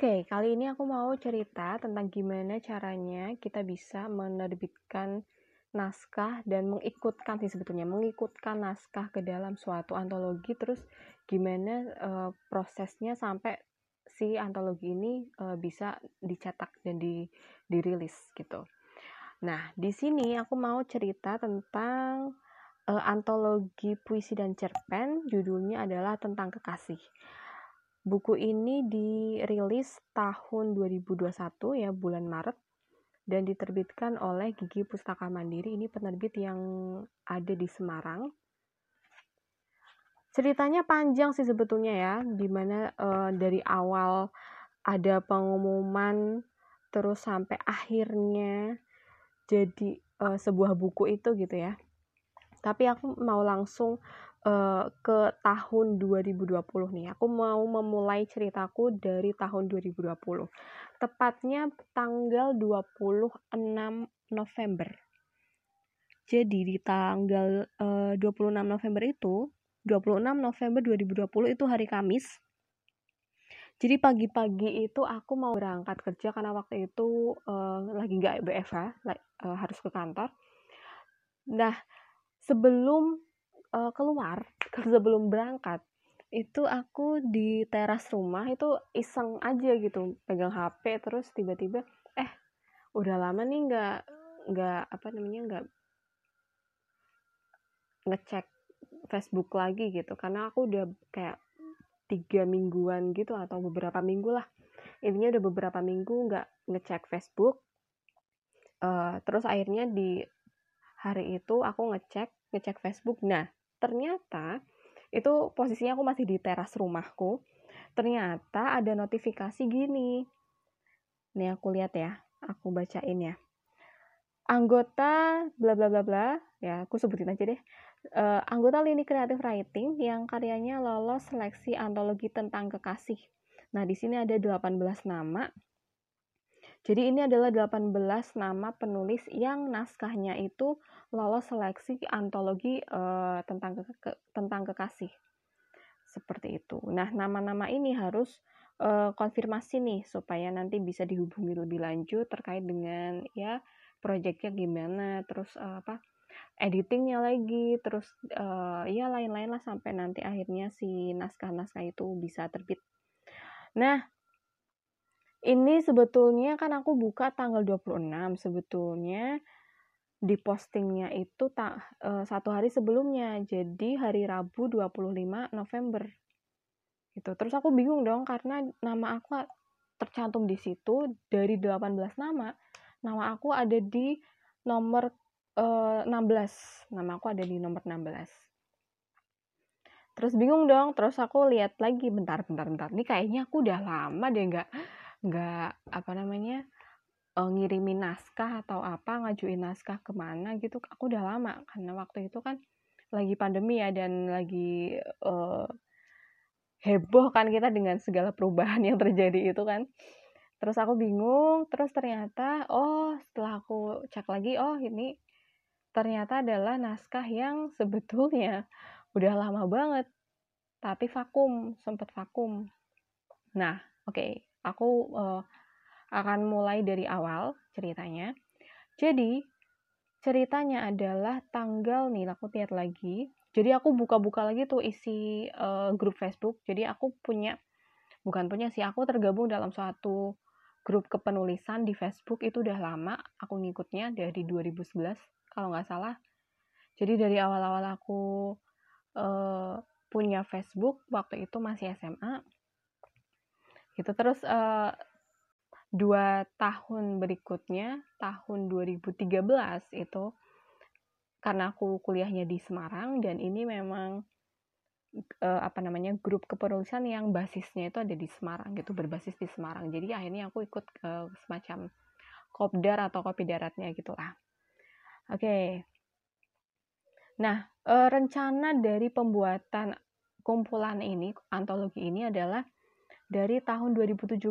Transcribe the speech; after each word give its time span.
Oke, 0.00 0.24
kali 0.24 0.56
ini 0.56 0.64
aku 0.64 0.88
mau 0.88 1.12
cerita 1.20 1.76
tentang 1.76 2.08
gimana 2.08 2.56
caranya 2.56 3.36
kita 3.36 3.60
bisa 3.60 4.08
menerbitkan 4.08 5.20
naskah 5.76 6.40
dan 6.48 6.72
mengikutkan 6.72 7.36
sih 7.36 7.52
sebetulnya 7.52 7.84
mengikutkan 7.84 8.64
naskah 8.64 9.12
ke 9.12 9.20
dalam 9.20 9.60
suatu 9.60 9.92
antologi 10.00 10.56
terus 10.56 10.80
gimana 11.28 11.84
uh, 12.00 12.30
prosesnya 12.48 13.12
sampai 13.12 13.60
si 14.08 14.40
antologi 14.40 14.88
ini 14.88 15.20
uh, 15.36 15.60
bisa 15.60 16.00
dicetak 16.16 16.80
dan 16.80 16.96
di 16.96 17.28
dirilis 17.68 18.32
gitu. 18.32 18.64
Nah, 19.44 19.68
di 19.76 19.92
sini 19.92 20.32
aku 20.40 20.56
mau 20.56 20.80
cerita 20.88 21.36
tentang 21.36 22.32
uh, 22.88 23.02
antologi 23.04 24.00
puisi 24.00 24.32
dan 24.32 24.56
cerpen 24.56 25.28
judulnya 25.28 25.84
adalah 25.84 26.16
tentang 26.16 26.48
kekasih. 26.56 27.04
Buku 28.00 28.32
ini 28.32 28.80
dirilis 28.88 30.00
tahun 30.16 30.72
2021 30.72 31.30
ya 31.76 31.92
bulan 31.92 32.24
Maret 32.24 32.56
dan 33.28 33.44
diterbitkan 33.44 34.16
oleh 34.16 34.56
Gigi 34.56 34.88
Pustaka 34.88 35.28
Mandiri. 35.28 35.76
Ini 35.76 35.86
penerbit 35.92 36.34
yang 36.40 36.58
ada 37.28 37.52
di 37.52 37.68
Semarang. 37.68 38.32
Ceritanya 40.32 40.86
panjang 40.86 41.36
sih 41.36 41.44
sebetulnya 41.44 41.92
ya, 41.92 42.14
di 42.24 42.48
mana 42.48 42.88
uh, 42.96 43.30
dari 43.34 43.60
awal 43.66 44.32
ada 44.86 45.20
pengumuman 45.20 46.40
terus 46.90 47.22
sampai 47.22 47.60
akhirnya 47.62 48.80
jadi 49.44 50.00
uh, 50.24 50.38
sebuah 50.40 50.72
buku 50.72 51.20
itu 51.20 51.36
gitu 51.36 51.52
ya. 51.54 51.76
Tapi 52.64 52.88
aku 52.88 53.20
mau 53.20 53.44
langsung 53.44 54.00
uh, 54.46 54.88
ke 55.04 55.18
tahun 55.44 56.00
2020 56.00 56.56
nih. 56.96 57.06
Aku 57.16 57.26
mau 57.28 57.60
memulai 57.64 58.24
ceritaku 58.24 58.96
dari 58.96 59.36
tahun 59.36 59.68
2020. 59.68 60.06
Tepatnya 61.00 61.68
tanggal 61.92 62.56
26 62.56 63.56
November. 64.32 64.88
Jadi 66.30 66.58
di 66.62 66.76
tanggal 66.78 67.66
uh, 67.82 68.14
26 68.14 68.62
November 68.62 69.02
itu, 69.02 69.50
26 69.82 70.22
November 70.38 70.80
2020 70.84 71.54
itu 71.58 71.64
hari 71.66 71.86
Kamis. 71.90 72.26
Jadi 73.80 73.96
pagi-pagi 73.96 74.84
itu 74.84 75.00
aku 75.08 75.32
mau 75.40 75.56
berangkat 75.56 75.96
kerja 76.04 76.36
karena 76.36 76.52
waktu 76.52 76.84
itu 76.84 77.32
uh, 77.48 77.80
lagi 77.96 78.20
nggak 78.20 78.44
BFH, 78.44 78.76
uh, 79.08 79.56
harus 79.56 79.78
ke 79.80 79.88
kantor. 79.88 80.28
Nah, 81.48 81.72
sebelum 82.44 83.29
uh, 83.74 83.90
keluar 83.94 84.44
sebelum 84.92 85.28
berangkat 85.30 85.82
itu 86.30 86.62
aku 86.62 87.18
di 87.26 87.66
teras 87.66 88.06
rumah 88.14 88.46
itu 88.46 88.78
iseng 88.94 89.42
aja 89.42 89.74
gitu 89.82 90.14
pegang 90.30 90.54
HP 90.54 91.02
terus 91.02 91.26
tiba-tiba 91.34 91.82
eh 92.14 92.30
udah 92.94 93.18
lama 93.18 93.42
nih 93.42 93.60
nggak 93.66 93.98
nggak 94.54 94.82
apa 94.94 95.06
namanya 95.10 95.40
nggak 95.46 95.64
ngecek 98.06 98.46
Facebook 99.10 99.50
lagi 99.52 99.90
gitu. 99.90 100.14
Karena 100.14 100.48
aku 100.48 100.70
udah 100.70 100.86
kayak 101.10 101.38
tiga 102.06 102.46
mingguan 102.46 103.10
gitu 103.14 103.34
atau 103.34 103.58
beberapa 103.62 103.98
minggu 103.98 104.30
lah. 104.34 104.46
Intinya 105.02 105.34
udah 105.36 105.42
beberapa 105.42 105.78
minggu 105.82 106.30
nggak 106.30 106.46
ngecek 106.70 107.10
Facebook. 107.10 107.62
Uh, 108.80 109.20
terus 109.28 109.44
akhirnya 109.44 109.84
di 109.84 110.24
hari 111.04 111.36
itu 111.36 111.60
aku 111.60 111.92
ngecek 111.92 112.30
ngecek 112.54 112.80
Facebook. 112.80 113.20
Nah 113.26 113.50
ternyata 113.80 114.60
itu 115.10 115.50
posisinya 115.56 115.98
aku 115.98 116.04
masih 116.06 116.24
di 116.28 116.38
teras 116.38 116.76
rumahku 116.78 117.42
ternyata 117.94 118.78
ada 118.78 118.94
notifikasi 118.94 119.62
gini. 119.66 120.22
Nih 121.34 121.48
aku 121.54 121.74
lihat 121.74 121.94
ya 121.98 122.22
aku 122.38 122.70
bacain 122.70 123.18
ya. 123.18 123.34
Anggota 124.46 125.46
bla 125.58 125.74
bla 125.74 125.88
bla 125.90 126.02
bla 126.02 126.26
ya 126.62 126.86
aku 126.86 126.98
sebutin 126.98 127.30
aja 127.34 127.42
deh. 127.42 127.60
Uh, 128.16 128.40
anggota 128.48 128.80
lini 128.80 129.04
kreatif 129.04 129.36
writing 129.44 130.00
yang 130.00 130.24
karyanya 130.24 130.80
lolos 130.80 131.28
seleksi 131.28 131.76
antologi 131.76 132.32
tentang 132.32 132.72
kekasih. 132.72 133.20
Nah 133.76 133.84
di 133.84 133.92
sini 133.94 134.16
ada 134.16 134.34
18 134.38 134.78
nama 135.06 135.44
jadi 136.80 137.12
ini 137.12 137.20
adalah 137.28 137.52
18 137.52 137.92
nama 138.40 138.72
penulis 138.72 139.20
yang 139.28 139.68
naskahnya 139.68 140.40
itu 140.40 140.80
lolos 141.12 141.44
seleksi 141.52 142.00
antologi 142.08 142.80
uh, 142.88 143.44
tentang 143.44 143.76
ke, 143.76 143.82
ke, 144.00 144.10
tentang 144.32 144.64
kekasih. 144.64 145.12
Seperti 146.08 146.56
itu. 146.56 146.80
Nah, 146.88 147.12
nama-nama 147.12 147.68
ini 147.68 147.92
harus 147.92 148.40
uh, 148.80 149.12
konfirmasi 149.12 149.76
nih 149.84 150.00
supaya 150.08 150.48
nanti 150.48 150.80
bisa 150.80 151.04
dihubungi 151.04 151.52
lebih 151.52 151.84
lanjut 151.84 152.24
terkait 152.32 152.64
dengan 152.64 153.28
ya 153.36 153.60
proyeknya 154.00 154.48
gimana, 154.48 155.08
terus 155.28 155.52
uh, 155.60 155.84
apa 155.84 156.00
editingnya 156.56 157.20
lagi, 157.20 157.76
terus 157.84 158.08
uh, 158.32 158.88
ya 158.88 159.12
lain-lain 159.12 159.52
lah 159.52 159.60
sampai 159.60 159.92
nanti 159.92 160.24
akhirnya 160.24 160.72
si 160.72 161.12
naskah-naskah 161.12 161.84
itu 161.84 162.08
bisa 162.16 162.48
terbit. 162.48 162.80
Nah, 163.76 164.00
ini 165.40 165.80
sebetulnya 165.80 166.60
kan 166.60 166.76
aku 166.76 166.92
buka 166.96 167.32
tanggal 167.32 167.64
26 167.64 168.36
sebetulnya 168.36 169.40
di 170.20 170.36
postingnya 170.36 171.16
itu 171.16 171.48
tak 171.48 171.80
uh, 172.04 172.28
satu 172.28 172.52
hari 172.52 172.68
sebelumnya 172.68 173.40
jadi 173.40 173.96
hari 173.96 174.28
Rabu 174.28 174.68
25 174.68 175.16
November. 175.56 176.04
Gitu. 177.16 177.30
Terus 177.32 177.56
aku 177.56 177.72
bingung 177.72 178.04
dong 178.04 178.28
karena 178.28 178.60
nama 178.84 179.16
aku 179.16 179.40
tercantum 179.96 180.44
di 180.44 180.60
situ 180.60 181.08
dari 181.28 181.56
18 181.56 181.96
nama 182.16 182.52
nama 183.04 183.32
aku 183.32 183.52
ada 183.52 183.76
di 183.80 184.16
nomor 184.64 185.12
uh, 185.56 186.04
eh, 186.04 186.08
16 186.08 186.96
nama 186.96 187.20
aku 187.20 187.26
ada 187.32 187.44
di 187.44 187.56
nomor 187.60 187.84
16 187.84 190.16
terus 190.16 190.32
bingung 190.36 190.68
dong 190.68 190.92
terus 190.92 191.16
aku 191.16 191.48
lihat 191.48 191.80
lagi 191.80 192.12
bentar 192.12 192.44
bentar 192.44 192.68
bentar. 192.68 192.92
Ini 192.92 193.04
kayaknya 193.08 193.48
aku 193.48 193.64
udah 193.64 193.80
lama 193.80 194.26
deh 194.28 194.44
nggak 194.52 194.68
nggak 195.20 195.70
apa 195.92 196.10
namanya 196.16 196.64
uh, 197.36 197.48
ngirimin 197.48 198.00
naskah 198.00 198.64
atau 198.64 198.80
apa 198.80 199.22
ngajuin 199.26 199.60
naskah 199.60 200.00
ke 200.00 200.12
mana 200.16 200.56
gitu. 200.58 200.80
Aku 200.96 201.12
udah 201.12 201.22
lama 201.22 201.60
karena 201.68 201.92
waktu 201.94 202.32
itu 202.32 202.40
kan 202.40 202.58
lagi 203.10 203.34
pandemi 203.34 203.82
ya 203.82 203.90
dan 203.90 204.30
lagi 204.30 204.96
uh, 205.26 205.66
heboh 206.80 207.34
kan 207.34 207.50
kita 207.50 207.68
dengan 207.68 208.00
segala 208.00 208.32
perubahan 208.32 208.80
yang 208.82 208.96
terjadi 209.02 209.52
itu 209.52 209.62
kan. 209.62 209.86
Terus 210.60 210.76
aku 210.76 210.96
bingung 210.96 211.68
terus 211.72 211.92
ternyata 211.92 212.68
oh 212.68 213.16
setelah 213.30 213.60
aku 213.64 214.04
cek 214.12 214.28
lagi 214.28 214.60
oh 214.60 214.76
ini 214.76 215.16
ternyata 215.90 216.44
adalah 216.44 216.78
naskah 216.78 217.26
yang 217.26 217.72
sebetulnya 217.74 218.68
udah 219.16 219.34
lama 219.34 219.66
banget 219.66 220.06
tapi 220.80 221.08
vakum 221.10 221.76
sempat 221.84 222.08
vakum. 222.12 222.68
Nah 223.56 223.80
oke. 224.08 224.16
okay 224.16 224.49
aku 224.66 225.12
uh, 225.14 225.42
akan 226.10 226.40
mulai 226.46 226.82
dari 226.82 227.06
awal 227.06 227.54
ceritanya. 227.72 228.34
Jadi, 228.98 229.40
ceritanya 230.20 230.90
adalah 230.90 231.40
tanggal 231.54 232.10
nih, 232.12 232.28
aku 232.28 232.50
lihat 232.52 232.74
lagi. 232.74 233.30
Jadi 233.50 233.70
aku 233.74 233.96
buka-buka 233.96 234.46
lagi 234.46 234.66
tuh 234.68 234.82
isi 234.82 235.50
uh, 235.58 235.90
grup 235.96 236.18
Facebook. 236.18 236.62
Jadi 236.68 236.86
aku 236.86 237.14
punya 237.24 237.58
bukan 238.22 238.46
punya 238.46 238.68
sih, 238.70 238.84
aku 238.84 239.08
tergabung 239.08 239.48
dalam 239.48 239.72
suatu 239.72 240.36
grup 240.84 241.08
kepenulisan 241.08 241.84
di 241.84 241.92
Facebook 241.92 242.40
itu 242.40 242.64
udah 242.64 242.78
lama 242.80 243.14
aku 243.36 243.60
ngikutnya 243.60 244.16
dari 244.16 244.44
2011 244.44 245.16
kalau 245.52 245.72
nggak 245.72 245.88
salah. 245.88 246.16
Jadi 246.96 247.16
dari 247.16 247.36
awal-awal 247.40 247.96
aku 247.96 248.52
uh, 249.16 249.80
punya 250.10 250.44
Facebook 250.44 251.00
waktu 251.08 251.48
itu 251.48 251.56
masih 251.62 251.96
SMA 251.96 252.44
gitu. 253.96 254.10
Terus 254.12 254.42
uh, 254.46 254.92
dua 255.90 256.46
tahun 256.54 257.18
berikutnya 257.18 258.02
tahun 258.22 258.70
2013 258.70 259.26
itu 259.98 260.24
karena 261.40 261.72
aku 261.72 261.98
kuliahnya 262.04 262.44
di 262.44 262.60
Semarang 262.60 263.24
dan 263.24 263.40
ini 263.40 263.64
memang 263.64 264.22
uh, 265.42 265.60
apa 265.64 265.80
namanya 265.82 266.14
grup 266.20 266.46
kepenulisan 266.46 267.08
yang 267.08 267.32
basisnya 267.34 267.90
itu 267.90 267.98
ada 267.98 268.14
di 268.14 268.28
Semarang 268.28 268.76
gitu 268.76 268.92
berbasis 268.92 269.34
di 269.40 269.48
Semarang. 269.50 269.88
Jadi 269.90 270.12
akhirnya 270.14 270.52
aku 270.52 270.62
ikut 270.68 270.84
ke 270.94 271.10
semacam 271.48 271.90
kopdar 272.60 273.08
atau 273.08 273.24
kopi 273.24 273.46
daratnya 273.46 273.88
gitulah 273.94 274.34
oke. 275.30 275.40
Okay. 275.40 275.80
nah 277.40 277.64
uh, 277.88 278.08
rencana 278.12 278.76
dari 278.76 279.08
pembuatan 279.08 279.96
kumpulan 280.44 281.00
ini 281.00 281.32
antologi 281.54 282.04
ini 282.04 282.28
adalah 282.28 282.60
dari 283.30 283.62
tahun 283.62 283.94
2017. 283.94 284.42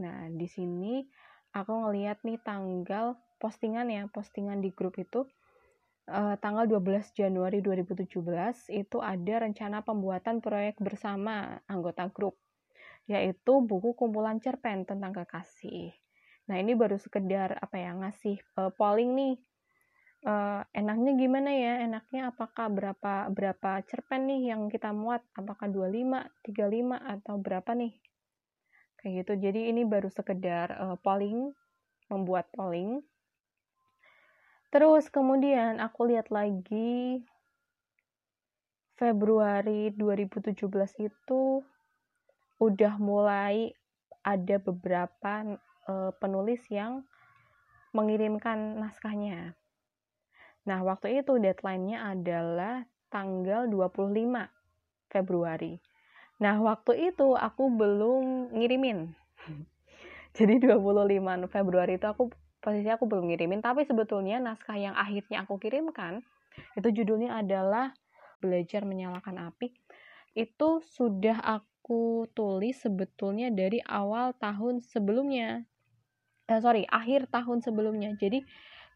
Nah, 0.00 0.32
di 0.32 0.48
sini 0.48 1.04
aku 1.52 1.72
ngeliat 1.84 2.24
nih 2.24 2.40
tanggal 2.40 3.20
postingan 3.36 3.92
ya, 3.92 4.08
postingan 4.08 4.64
di 4.64 4.72
grup 4.72 4.96
itu 4.96 5.28
uh, 6.08 6.34
tanggal 6.40 6.64
12 6.64 7.12
Januari 7.12 7.60
2017 7.60 8.08
itu 8.72 8.98
ada 9.04 9.34
rencana 9.44 9.84
pembuatan 9.84 10.40
proyek 10.40 10.80
bersama 10.80 11.60
anggota 11.68 12.08
grup. 12.08 12.34
yaitu 13.08 13.64
buku 13.64 13.96
kumpulan 13.96 14.36
cerpen 14.36 14.84
tentang 14.84 15.16
kekasih. 15.16 15.96
Nah, 16.44 16.60
ini 16.60 16.76
baru 16.76 17.00
sekedar 17.00 17.56
apa 17.56 17.80
ya 17.80 17.96
ngasih 17.96 18.36
uh, 18.60 18.68
polling 18.68 19.16
nih. 19.16 19.34
Uh, 20.26 20.66
enaknya 20.74 21.14
gimana 21.14 21.50
ya? 21.54 21.74
Enaknya 21.86 22.34
apakah 22.34 22.66
berapa 22.70 23.30
berapa 23.30 23.70
cerpen 23.86 24.26
nih 24.26 24.50
yang 24.54 24.66
kita 24.66 24.90
muat? 24.90 25.22
Apakah 25.38 25.70
25, 25.70 26.26
35 26.42 26.98
atau 26.98 27.34
berapa 27.38 27.70
nih? 27.78 27.94
Kayak 28.98 29.12
gitu. 29.22 29.32
Jadi 29.48 29.60
ini 29.70 29.86
baru 29.86 30.10
sekedar 30.10 30.74
uh, 30.74 30.96
polling, 30.98 31.54
membuat 32.10 32.50
polling. 32.50 33.02
Terus 34.68 35.08
kemudian 35.08 35.80
aku 35.80 36.12
lihat 36.12 36.28
lagi 36.28 37.22
Februari 38.98 39.94
2017 39.94 40.58
itu 41.06 41.62
udah 42.58 42.94
mulai 42.98 43.70
ada 44.26 44.56
beberapa 44.58 45.56
uh, 45.86 46.10
penulis 46.18 46.60
yang 46.68 47.06
mengirimkan 47.94 48.76
naskahnya. 48.76 49.57
Nah, 50.68 50.84
waktu 50.84 51.24
itu 51.24 51.40
deadline-nya 51.40 52.12
adalah 52.12 52.84
tanggal 53.08 53.64
25 53.72 54.52
Februari. 55.08 55.80
Nah, 56.44 56.60
waktu 56.60 57.08
itu 57.08 57.32
aku 57.32 57.72
belum 57.72 58.52
ngirimin. 58.52 59.08
Jadi 60.36 60.60
25 60.60 61.48
Februari 61.48 61.96
itu 61.96 62.04
aku 62.04 62.28
posisi 62.60 62.92
aku 62.92 63.08
belum 63.08 63.32
ngirimin, 63.32 63.64
tapi 63.64 63.88
sebetulnya 63.88 64.36
naskah 64.44 64.76
yang 64.76 64.92
akhirnya 64.92 65.48
aku 65.48 65.56
kirimkan 65.56 66.20
itu 66.76 67.02
judulnya 67.02 67.40
adalah 67.40 67.96
Belajar 68.38 68.84
Menyalakan 68.84 69.50
Api. 69.50 69.72
Itu 70.36 70.84
sudah 70.84 71.40
aku 71.42 72.28
tulis 72.36 72.78
sebetulnya 72.84 73.48
dari 73.48 73.80
awal 73.82 74.36
tahun 74.36 74.84
sebelumnya 74.84 75.64
eh, 76.48 76.60
sorry 76.60 76.84
akhir 76.88 77.32
tahun 77.32 77.64
sebelumnya 77.64 78.12
jadi 78.16 78.44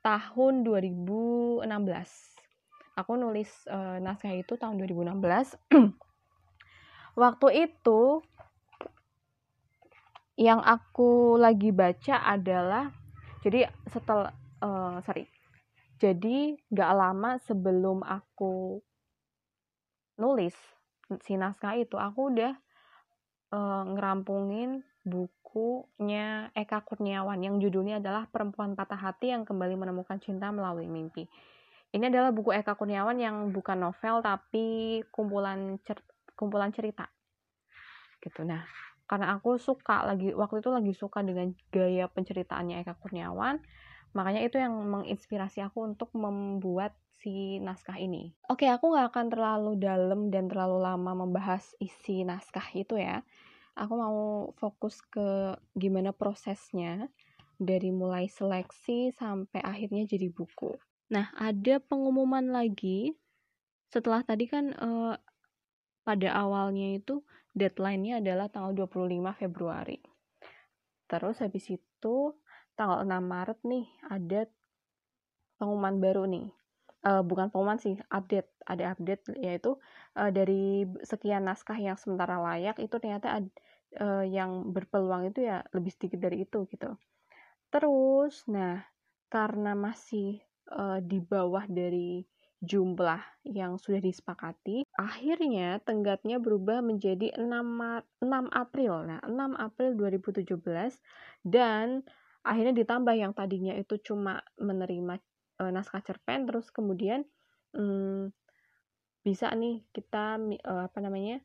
tahun 0.02 0.66
2016 0.66 1.64
aku 2.98 3.12
nulis 3.16 3.50
uh, 3.70 4.02
naskah 4.02 4.34
itu 4.36 4.58
tahun 4.58 4.76
2016 4.82 5.56
waktu 7.22 7.48
itu 7.70 8.20
yang 10.36 10.60
aku 10.64 11.38
lagi 11.38 11.70
baca 11.70 12.24
adalah 12.24 12.90
jadi 13.42 13.66
setelah 13.90 14.32
uh, 14.62 15.02
sorry. 15.02 15.26
Jadi 15.98 16.58
gak 16.70 16.92
lama 16.98 17.38
sebelum 17.42 18.02
aku 18.02 18.78
nulis 20.18 20.54
si 21.22 21.34
naskah 21.38 21.78
itu 21.78 21.94
aku 21.98 22.34
udah 22.34 22.52
uh, 23.54 23.82
ngerampungin 23.86 24.82
bukunya 25.52 26.48
Eka 26.56 26.80
Kurniawan 26.80 27.36
yang 27.44 27.60
judulnya 27.60 28.00
adalah 28.00 28.24
Perempuan 28.24 28.72
Patah 28.72 28.96
Hati 28.96 29.36
yang 29.36 29.44
Kembali 29.44 29.76
Menemukan 29.76 30.16
Cinta 30.16 30.48
Melalui 30.48 30.88
Mimpi. 30.88 31.28
Ini 31.92 32.08
adalah 32.08 32.32
buku 32.32 32.56
Eka 32.56 32.72
Kurniawan 32.72 33.20
yang 33.20 33.52
bukan 33.52 33.84
novel 33.84 34.24
tapi 34.24 34.98
kumpulan 35.12 35.76
cer 35.84 36.00
kumpulan 36.32 36.72
cerita. 36.72 37.04
Gitu. 38.24 38.48
Nah, 38.48 38.64
karena 39.04 39.36
aku 39.36 39.60
suka 39.60 40.08
lagi 40.08 40.32
waktu 40.32 40.64
itu 40.64 40.70
lagi 40.72 40.92
suka 40.96 41.20
dengan 41.20 41.52
gaya 41.68 42.08
penceritaannya 42.08 42.80
Eka 42.80 42.96
Kurniawan, 42.96 43.60
makanya 44.16 44.40
itu 44.40 44.56
yang 44.56 44.72
menginspirasi 44.72 45.60
aku 45.60 45.84
untuk 45.84 46.08
membuat 46.16 46.96
si 47.20 47.60
naskah 47.60 48.00
ini. 48.00 48.32
Oke, 48.48 48.72
aku 48.72 48.88
nggak 48.88 49.12
akan 49.12 49.26
terlalu 49.28 49.72
dalam 49.76 50.32
dan 50.32 50.48
terlalu 50.48 50.80
lama 50.80 51.12
membahas 51.12 51.76
isi 51.76 52.24
naskah 52.24 52.72
itu 52.72 52.96
ya 52.96 53.20
aku 53.76 53.94
mau 53.96 54.18
fokus 54.60 55.00
ke 55.00 55.56
gimana 55.72 56.12
prosesnya 56.12 57.08
dari 57.56 57.94
mulai 57.94 58.26
seleksi 58.26 59.14
sampai 59.14 59.62
akhirnya 59.62 60.04
jadi 60.04 60.28
buku. 60.28 60.76
Nah, 61.12 61.30
ada 61.36 61.78
pengumuman 61.78 62.50
lagi 62.50 63.12
setelah 63.92 64.24
tadi 64.24 64.48
kan 64.48 64.72
eh, 64.72 65.14
pada 66.02 66.28
awalnya 66.34 66.96
itu 66.98 67.20
deadline-nya 67.52 68.24
adalah 68.24 68.48
tanggal 68.48 68.88
25 68.88 69.36
Februari. 69.36 70.00
Terus 71.06 71.44
habis 71.44 71.68
itu 71.68 72.16
tanggal 72.72 73.04
6 73.04 73.20
Maret 73.20 73.60
nih 73.68 73.86
ada 74.08 74.48
pengumuman 75.60 76.00
baru 76.00 76.24
nih. 76.24 76.48
Uh, 77.02 77.22
bukan 77.26 77.50
pengumuman 77.50 77.82
sih, 77.82 77.98
update. 78.10 78.46
Ada 78.62 78.94
update 78.94 79.34
yaitu 79.42 79.74
uh, 80.14 80.30
dari 80.30 80.86
sekian 81.02 81.42
naskah 81.50 81.74
yang 81.74 81.98
sementara 81.98 82.38
layak 82.38 82.78
itu 82.78 82.94
ternyata 83.02 83.42
uh, 83.98 84.24
yang 84.24 84.70
berpeluang 84.70 85.34
itu 85.34 85.44
ya 85.44 85.66
lebih 85.74 85.90
sedikit 85.90 86.22
dari 86.22 86.46
itu 86.46 86.62
gitu. 86.70 86.94
Terus, 87.72 88.46
nah 88.46 88.86
karena 89.32 89.72
masih 89.72 90.38
uh, 90.70 91.00
di 91.00 91.18
bawah 91.18 91.64
dari 91.66 92.22
jumlah 92.62 93.18
yang 93.42 93.74
sudah 93.74 93.98
disepakati, 93.98 94.86
akhirnya 94.94 95.82
tenggatnya 95.82 96.38
berubah 96.38 96.78
menjadi 96.78 97.34
6, 97.34 97.50
6 97.50 98.30
April. 98.54 98.92
Nah, 99.02 99.20
6 99.26 99.58
April 99.58 99.98
2017 99.98 100.62
dan 101.42 102.06
akhirnya 102.46 102.74
ditambah 102.86 103.14
yang 103.18 103.34
tadinya 103.34 103.74
itu 103.74 103.98
cuma 103.98 104.46
menerima 104.62 105.18
uh, 105.62 105.70
naskah 105.70 106.02
cerpen 106.02 106.50
terus 106.50 106.74
kemudian 106.74 107.22
um, 107.78 108.34
bisa 109.22 109.46
nih 109.54 109.86
kita 109.94 110.34
uh, 110.66 110.90
apa 110.90 110.98
namanya 110.98 111.38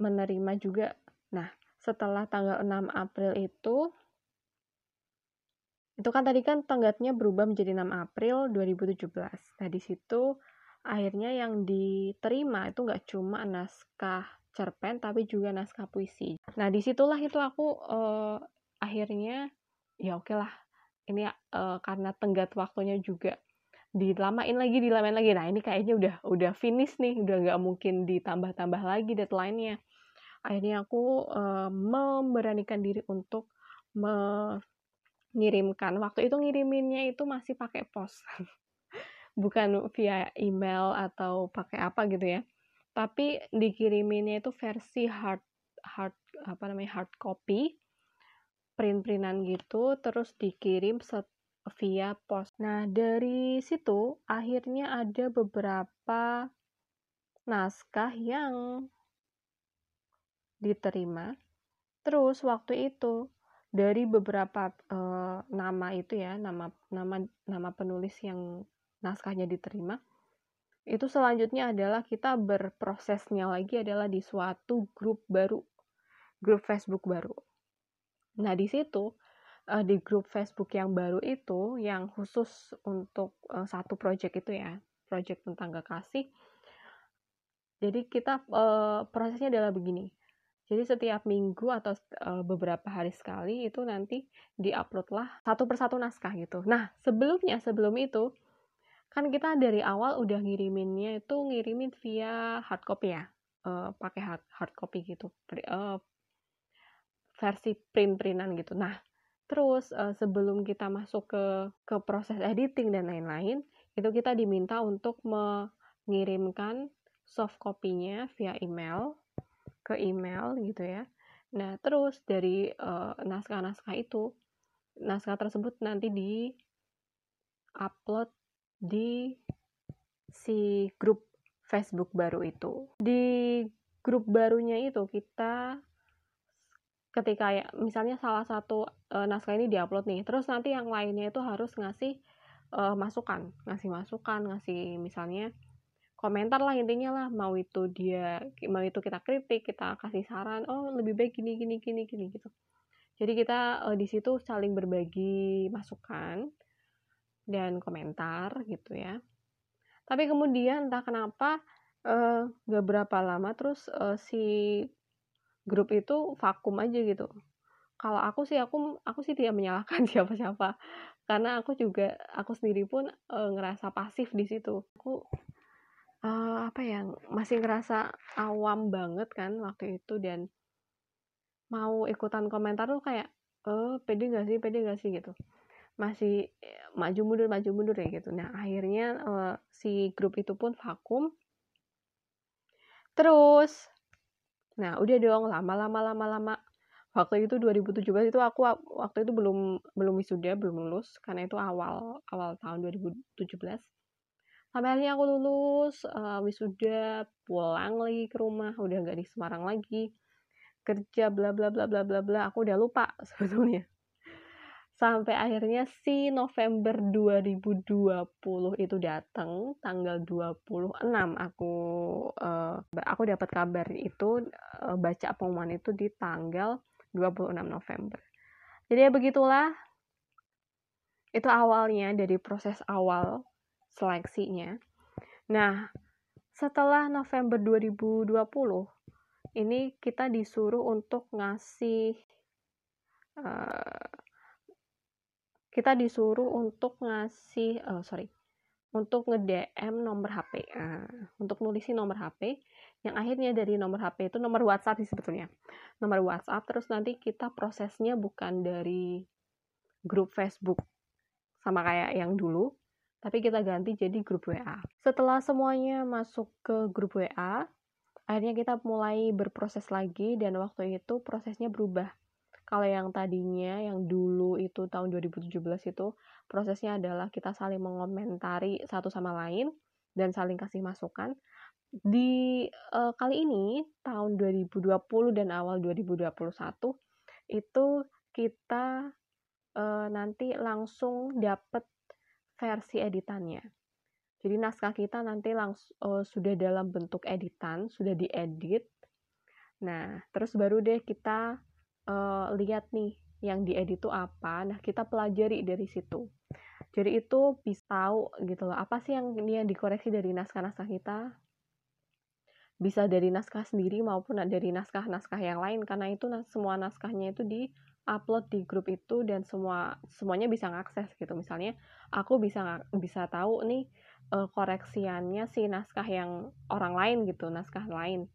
menerima 0.00 0.52
juga. 0.56 0.96
Nah, 1.34 1.50
setelah 1.76 2.24
tanggal 2.30 2.62
6 2.62 2.88
April 2.94 3.32
itu 3.36 3.92
itu 6.00 6.08
kan 6.08 6.24
tadi 6.24 6.40
kan 6.40 6.64
tenggatnya 6.64 7.12
berubah 7.12 7.44
menjadi 7.44 7.76
6 7.76 7.92
April 7.92 8.48
2017. 8.48 9.60
Nah, 9.60 9.68
di 9.68 9.80
situ 9.82 10.40
akhirnya 10.80 11.36
yang 11.36 11.68
diterima 11.68 12.72
itu 12.72 12.88
nggak 12.88 13.04
cuma 13.04 13.44
naskah 13.44 14.24
cerpen 14.56 14.96
tapi 14.96 15.28
juga 15.28 15.52
naskah 15.52 15.84
puisi. 15.84 16.40
Nah, 16.56 16.72
di 16.72 16.80
situlah 16.80 17.20
itu 17.20 17.36
aku 17.36 17.76
uh, 17.84 18.40
akhirnya 18.80 19.52
ya 20.00 20.16
oke 20.16 20.32
okay 20.32 20.36
lah 20.40 20.48
ini 21.10 21.26
uh, 21.28 21.78
karena 21.82 22.14
tenggat 22.16 22.54
waktunya 22.54 22.96
juga 23.02 23.36
dilamain 23.90 24.54
lagi 24.54 24.78
dilamain 24.78 25.14
lagi. 25.14 25.34
Nah 25.34 25.50
ini 25.50 25.60
kayaknya 25.60 25.94
udah 25.98 26.14
udah 26.22 26.52
finish 26.54 26.94
nih 27.02 27.18
udah 27.18 27.36
nggak 27.42 27.58
mungkin 27.58 28.06
ditambah-tambah 28.06 28.82
lagi 28.82 29.14
deadline-nya. 29.18 29.78
Akhirnya 30.46 30.86
aku 30.86 31.26
uh, 31.28 31.68
memberanikan 31.68 32.80
diri 32.80 33.02
untuk 33.10 33.50
mengirimkan. 33.92 36.00
Waktu 36.00 36.30
itu 36.30 36.38
ngiriminnya 36.38 37.10
itu 37.10 37.26
masih 37.26 37.58
pakai 37.58 37.82
pos. 37.90 38.22
Bukan 39.42 39.90
via 39.92 40.30
email 40.38 40.94
atau 40.94 41.50
pakai 41.50 41.82
apa 41.82 42.06
gitu 42.08 42.24
ya. 42.38 42.40
Tapi 42.94 43.42
dikiriminnya 43.50 44.38
itu 44.40 44.54
versi 44.54 45.10
hard 45.10 45.42
hard 45.80 46.12
apa 46.46 46.68
namanya 46.70 47.02
hard 47.02 47.10
copy 47.18 47.74
print-printan 48.80 49.44
gitu 49.44 50.00
terus 50.00 50.32
dikirim 50.40 51.04
via 51.76 52.16
pos. 52.24 52.48
Nah, 52.56 52.88
dari 52.88 53.60
situ 53.60 54.16
akhirnya 54.24 55.04
ada 55.04 55.28
beberapa 55.28 56.48
naskah 57.44 58.16
yang 58.16 58.88
diterima. 60.56 61.36
Terus 62.00 62.40
waktu 62.40 62.88
itu 62.88 63.28
dari 63.68 64.08
beberapa 64.08 64.72
uh, 64.88 65.44
nama 65.52 65.92
itu 65.92 66.16
ya, 66.16 66.40
nama 66.40 66.72
nama 66.88 67.20
nama 67.44 67.70
penulis 67.76 68.16
yang 68.24 68.64
naskahnya 69.04 69.44
diterima, 69.44 70.00
itu 70.88 71.04
selanjutnya 71.04 71.76
adalah 71.76 72.00
kita 72.00 72.40
berprosesnya 72.40 73.52
lagi 73.52 73.84
adalah 73.84 74.08
di 74.08 74.24
suatu 74.24 74.88
grup 74.96 75.20
baru, 75.28 75.60
grup 76.40 76.64
Facebook 76.64 77.04
baru. 77.04 77.36
Nah, 78.40 78.56
di 78.56 78.66
situ 78.66 79.12
uh, 79.68 79.84
di 79.84 80.00
grup 80.00 80.26
Facebook 80.26 80.72
yang 80.72 80.96
baru 80.96 81.20
itu 81.20 81.76
yang 81.78 82.08
khusus 82.10 82.74
untuk 82.88 83.36
uh, 83.52 83.68
satu 83.68 83.94
project 83.94 84.40
itu 84.40 84.58
ya, 84.58 84.80
project 85.06 85.44
tentang 85.44 85.76
kekasih. 85.76 86.26
Jadi 87.80 88.08
kita 88.08 88.44
uh, 88.52 89.04
prosesnya 89.08 89.52
adalah 89.52 89.72
begini. 89.72 90.08
Jadi 90.70 90.86
setiap 90.86 91.26
minggu 91.26 91.66
atau 91.66 91.98
beberapa 92.46 92.86
hari 92.86 93.10
sekali 93.10 93.66
itu 93.66 93.82
nanti 93.82 94.22
diuploadlah 94.54 95.42
satu 95.42 95.66
persatu 95.66 95.98
naskah 95.98 96.30
gitu. 96.38 96.62
Nah 96.62 96.94
sebelumnya 97.02 97.58
sebelum 97.58 97.98
itu 97.98 98.30
kan 99.10 99.26
kita 99.34 99.58
dari 99.58 99.82
awal 99.82 100.22
udah 100.22 100.38
ngiriminnya 100.38 101.18
itu 101.18 101.34
ngirimin 101.34 101.90
via 101.98 102.62
hard 102.62 102.86
copy 102.86 103.10
ya, 103.10 103.26
uh, 103.66 103.90
pakai 103.98 104.22
hard, 104.22 104.42
hard 104.54 104.72
copy 104.78 105.02
gitu, 105.02 105.34
uh, 105.66 105.98
versi 107.40 107.72
print-printan 107.72 108.52
gitu. 108.60 108.76
Nah 108.76 108.94
Terus 109.50 109.90
uh, 109.90 110.14
sebelum 110.14 110.62
kita 110.62 110.86
masuk 110.86 111.34
ke 111.34 111.44
ke 111.82 111.98
proses 112.06 112.38
editing 112.38 112.94
dan 112.94 113.10
lain-lain, 113.10 113.66
itu 113.98 114.08
kita 114.14 114.30
diminta 114.38 114.78
untuk 114.78 115.18
mengirimkan 115.26 116.86
soft 117.30 117.58
copy-nya 117.62 118.26
via 118.34 118.58
email 118.58 119.14
ke 119.86 119.94
email 119.98 120.58
gitu 120.58 120.82
ya 120.82 121.06
nah 121.50 121.74
terus 121.82 122.22
dari 122.22 122.70
naskah-naskah 123.26 123.94
uh, 123.94 123.98
itu 123.98 124.30
naskah 125.02 125.34
tersebut 125.34 125.74
nanti 125.82 126.06
di 126.06 126.54
upload 127.74 128.30
di 128.78 129.34
si 130.30 130.90
grup 130.94 131.26
Facebook 131.66 132.14
baru 132.14 132.46
itu 132.46 132.86
di 133.02 133.66
grup 133.98 134.30
barunya 134.30 134.78
itu 134.78 135.10
kita 135.10 135.82
ketika 137.10 137.50
ya 137.50 137.66
misalnya 137.74 138.14
salah 138.22 138.46
satu 138.46 138.86
uh, 139.10 139.26
naskah 139.26 139.58
ini 139.58 139.66
diupload 139.66 140.06
nih 140.06 140.22
terus 140.22 140.46
nanti 140.46 140.70
yang 140.70 140.86
lainnya 140.86 141.34
itu 141.34 141.42
harus 141.42 141.74
ngasih 141.74 142.22
uh, 142.70 142.94
masukan 142.94 143.50
ngasih 143.66 143.90
masukan 143.90 144.40
ngasih 144.46 144.98
misalnya 145.02 145.50
komentar 146.14 146.60
lah 146.60 146.76
intinya 146.76 147.10
lah 147.16 147.26
mau 147.32 147.56
itu 147.56 147.88
dia 147.90 148.44
mau 148.68 148.84
itu 148.84 149.00
kita 149.00 149.24
kritik 149.24 149.64
kita 149.66 149.96
kasih 149.96 150.22
saran 150.28 150.68
oh 150.68 150.92
lebih 150.92 151.16
baik 151.16 151.32
gini 151.34 151.56
gini 151.56 151.80
gini 151.80 152.04
gini 152.04 152.28
gitu. 152.28 152.52
Jadi 153.16 153.32
kita 153.36 153.88
uh, 153.88 153.96
di 153.96 154.04
situ 154.04 154.36
saling 154.36 154.76
berbagi 154.76 155.72
masukan 155.72 156.44
dan 157.48 157.80
komentar 157.80 158.52
gitu 158.68 159.00
ya. 159.00 159.16
Tapi 160.04 160.28
kemudian 160.28 160.92
entah 160.92 161.00
kenapa 161.00 161.60
uh, 162.04 162.48
gak 162.68 162.84
berapa 162.84 163.16
lama 163.24 163.56
terus 163.56 163.88
uh, 163.88 164.20
si 164.20 164.84
grup 165.68 165.92
itu 165.92 166.36
vakum 166.40 166.76
aja 166.80 167.00
gitu. 167.00 167.28
Kalau 168.00 168.16
aku 168.16 168.48
sih 168.48 168.56
aku 168.56 168.96
aku 169.04 169.20
sih 169.20 169.36
tidak 169.36 169.52
menyalahkan 169.56 170.02
siapa-siapa. 170.10 170.80
Karena 171.28 171.60
aku 171.60 171.76
juga 171.76 172.16
aku 172.32 172.56
sendiri 172.56 172.88
pun 172.88 173.06
e, 173.08 173.38
ngerasa 173.54 173.92
pasif 173.92 174.32
di 174.32 174.48
situ. 174.48 174.82
Aku 174.96 175.20
e, 176.24 176.30
apa 176.64 176.80
ya 176.80 177.04
masih 177.28 177.60
ngerasa 177.60 178.08
awam 178.40 178.88
banget 178.88 179.28
kan 179.36 179.60
waktu 179.60 180.00
itu 180.00 180.16
dan 180.16 180.48
mau 181.70 182.08
ikutan 182.08 182.50
komentar 182.50 182.90
tuh 182.90 183.04
kayak 183.04 183.30
eh 183.68 183.94
pede 184.02 184.32
gak 184.32 184.48
sih 184.48 184.56
pede 184.56 184.82
gak 184.82 184.98
sih? 184.98 185.12
gitu. 185.12 185.36
Masih 186.00 186.48
maju 186.96 187.20
mundur 187.28 187.46
maju 187.52 187.70
mundur 187.76 187.96
ya 188.00 188.08
gitu. 188.08 188.32
Nah 188.32 188.48
akhirnya 188.56 189.06
e, 189.20 189.32
si 189.68 189.92
grup 190.16 190.40
itu 190.40 190.56
pun 190.56 190.72
vakum. 190.72 191.28
Terus 193.12 193.92
Nah, 194.80 194.96
udah 194.96 195.16
dong 195.20 195.44
lama-lama 195.52 195.98
lama-lama. 196.12 196.54
Waktu 197.12 197.44
itu 197.50 197.58
2017 197.58 198.30
itu 198.30 198.38
aku 198.38 198.60
waktu 199.02 199.18
itu 199.26 199.32
belum 199.34 199.82
belum 199.98 200.14
wisuda, 200.22 200.54
belum 200.56 200.86
lulus 200.86 201.18
karena 201.20 201.44
itu 201.44 201.58
awal 201.58 202.22
awal 202.32 202.54
tahun 202.62 202.78
2017. 202.86 203.82
Sampai 204.70 204.88
akhirnya 204.94 205.18
aku 205.18 205.24
lulus, 205.26 206.06
uh, 206.06 206.38
wisuda, 206.46 207.26
pulang 207.42 207.98
lagi 207.98 208.30
ke 208.30 208.38
rumah, 208.38 208.72
udah 208.78 208.96
nggak 209.02 209.18
di 209.18 209.26
Semarang 209.26 209.66
lagi. 209.66 210.14
Kerja 210.86 211.28
bla 211.34 211.50
bla 211.50 211.68
bla 211.74 211.90
bla 211.90 212.02
bla 212.06 212.20
bla, 212.22 212.40
aku 212.48 212.62
udah 212.64 212.76
lupa 212.78 213.10
sebetulnya 213.28 213.84
sampai 215.00 215.32
akhirnya 215.32 215.88
si 216.04 216.28
November 216.28 216.92
2020 217.00 217.88
itu 218.76 218.96
datang 219.00 219.72
tanggal 219.80 220.20
26 220.28 221.00
aku 221.40 221.74
uh, 222.36 222.76
aku 223.08 223.22
dapat 223.24 223.48
kabar 223.48 223.88
itu 223.96 224.44
uh, 224.84 225.00
baca 225.00 225.32
pengumuman 225.32 225.80
itu 225.80 225.96
di 225.96 226.12
tanggal 226.12 226.84
26 227.16 227.56
November. 227.64 228.20
Jadi 228.92 229.00
ya 229.00 229.08
begitulah. 229.08 229.72
Itu 231.32 231.48
awalnya 231.48 232.12
dari 232.12 232.36
proses 232.36 232.84
awal 232.84 233.40
seleksinya. 233.96 234.76
Nah 235.48 235.88
setelah 236.52 237.08
November 237.08 237.56
2020 237.56 238.36
ini 239.56 239.96
kita 239.96 240.28
disuruh 240.28 240.92
untuk 240.92 241.24
ngasih 241.32 242.20
uh, 243.40 244.28
kita 245.70 245.94
disuruh 245.94 246.46
untuk 246.50 246.98
ngasih 247.02 247.82
uh, 247.86 248.02
sorry 248.02 248.26
untuk 248.90 249.30
nge-DM 249.30 250.02
nomor 250.02 250.34
HP 250.34 250.66
uh, 250.74 251.06
untuk 251.38 251.62
nulisin 251.62 251.94
nomor 251.94 252.18
HP 252.18 252.58
yang 253.06 253.14
akhirnya 253.14 253.54
dari 253.54 253.78
nomor 253.78 254.02
HP 254.02 254.34
itu 254.34 254.38
nomor 254.42 254.60
WhatsApp 254.66 255.00
sih 255.00 255.08
sebetulnya. 255.08 255.48
Nomor 256.02 256.20
WhatsApp 256.20 256.66
terus 256.68 256.90
nanti 256.90 257.16
kita 257.16 257.48
prosesnya 257.54 258.18
bukan 258.18 258.60
dari 258.60 259.24
grup 260.04 260.36
Facebook 260.36 260.80
sama 261.60 261.84
kayak 261.84 262.16
yang 262.16 262.34
dulu 262.34 262.72
tapi 263.20 263.44
kita 263.44 263.60
ganti 263.60 263.92
jadi 263.92 264.24
grup 264.24 264.48
WA 264.48 264.80
setelah 265.04 265.44
semuanya 265.44 266.08
masuk 266.08 266.48
ke 266.64 266.88
grup 266.88 267.20
WA 267.20 267.68
akhirnya 268.24 268.56
kita 268.56 268.80
mulai 268.80 269.28
berproses 269.36 269.84
lagi 269.92 270.40
dan 270.40 270.56
waktu 270.56 270.96
itu 270.96 271.20
prosesnya 271.20 271.68
berubah 271.68 272.08
kalau 272.70 272.86
yang 272.86 273.10
tadinya, 273.10 273.82
yang 273.82 274.06
dulu 274.06 274.54
itu 274.54 274.86
tahun 274.86 275.10
2017 275.10 275.50
itu 275.90 276.06
prosesnya 276.46 277.02
adalah 277.02 277.26
kita 277.26 277.50
saling 277.50 277.82
mengomentari 277.82 278.78
satu 278.86 279.10
sama 279.10 279.34
lain 279.34 279.74
dan 280.14 280.30
saling 280.30 280.54
kasih 280.54 280.78
masukan. 280.78 281.34
Di 281.90 282.70
uh, 282.94 283.10
kali 283.18 283.42
ini 283.42 283.82
tahun 284.06 284.38
2020 284.38 284.86
dan 285.34 285.50
awal 285.50 285.82
2021 285.82 286.30
itu 287.50 287.86
kita 288.30 289.10
uh, 289.74 290.06
nanti 290.06 290.54
langsung 290.54 291.34
dapat 291.42 291.82
versi 292.54 293.02
editannya. 293.02 293.66
Jadi 294.46 294.54
naskah 294.54 294.94
kita 294.94 295.26
nanti 295.26 295.50
langsung 295.58 295.90
uh, 296.06 296.22
sudah 296.22 296.54
dalam 296.54 296.94
bentuk 296.94 297.26
editan, 297.26 297.90
sudah 297.90 298.14
diedit. 298.14 298.86
Nah, 299.82 300.22
terus 300.30 300.54
baru 300.54 300.78
deh 300.78 301.02
kita 301.02 301.58
uh, 302.10 302.50
lihat 302.58 302.90
nih 302.90 303.14
yang 303.40 303.62
diedit 303.62 304.02
itu 304.02 304.08
apa. 304.10 304.66
Nah 304.66 304.78
kita 304.82 305.06
pelajari 305.06 305.62
dari 305.62 305.86
situ. 305.86 306.26
Jadi 306.90 307.22
itu 307.22 307.54
bisa 307.62 307.86
tahu 307.86 308.34
gitu 308.42 308.66
loh 308.66 308.74
apa 308.74 308.98
sih 309.06 309.14
yang 309.14 309.38
ini 309.38 309.62
yang 309.62 309.68
dikoreksi 309.70 310.10
dari 310.10 310.34
naskah-naskah 310.34 310.90
kita? 310.90 311.18
Bisa 312.80 313.06
dari 313.06 313.30
naskah 313.30 313.62
sendiri 313.62 314.02
maupun 314.02 314.42
dari 314.48 314.74
naskah-naskah 314.74 315.38
yang 315.38 315.62
lain 315.62 315.86
karena 315.86 316.10
itu 316.10 316.26
semua 316.50 316.74
naskahnya 316.80 317.30
itu 317.30 317.46
di 317.46 317.70
upload 318.10 318.50
di 318.50 318.66
grup 318.66 318.90
itu 318.90 319.22
dan 319.22 319.46
semua 319.46 320.00
semuanya 320.10 320.50
bisa 320.50 320.66
ngakses 320.66 321.14
gitu. 321.14 321.30
Misalnya 321.38 321.78
aku 322.10 322.42
bisa 322.42 322.82
bisa 322.90 323.30
tahu 323.30 323.62
nih 323.62 323.86
uh, 324.34 324.48
koreksiannya 324.50 325.46
si 325.54 325.70
naskah 325.70 326.08
yang 326.08 326.50
orang 326.72 326.94
lain 326.96 327.18
gitu 327.30 327.46
naskah 327.52 327.86
lain 327.86 328.26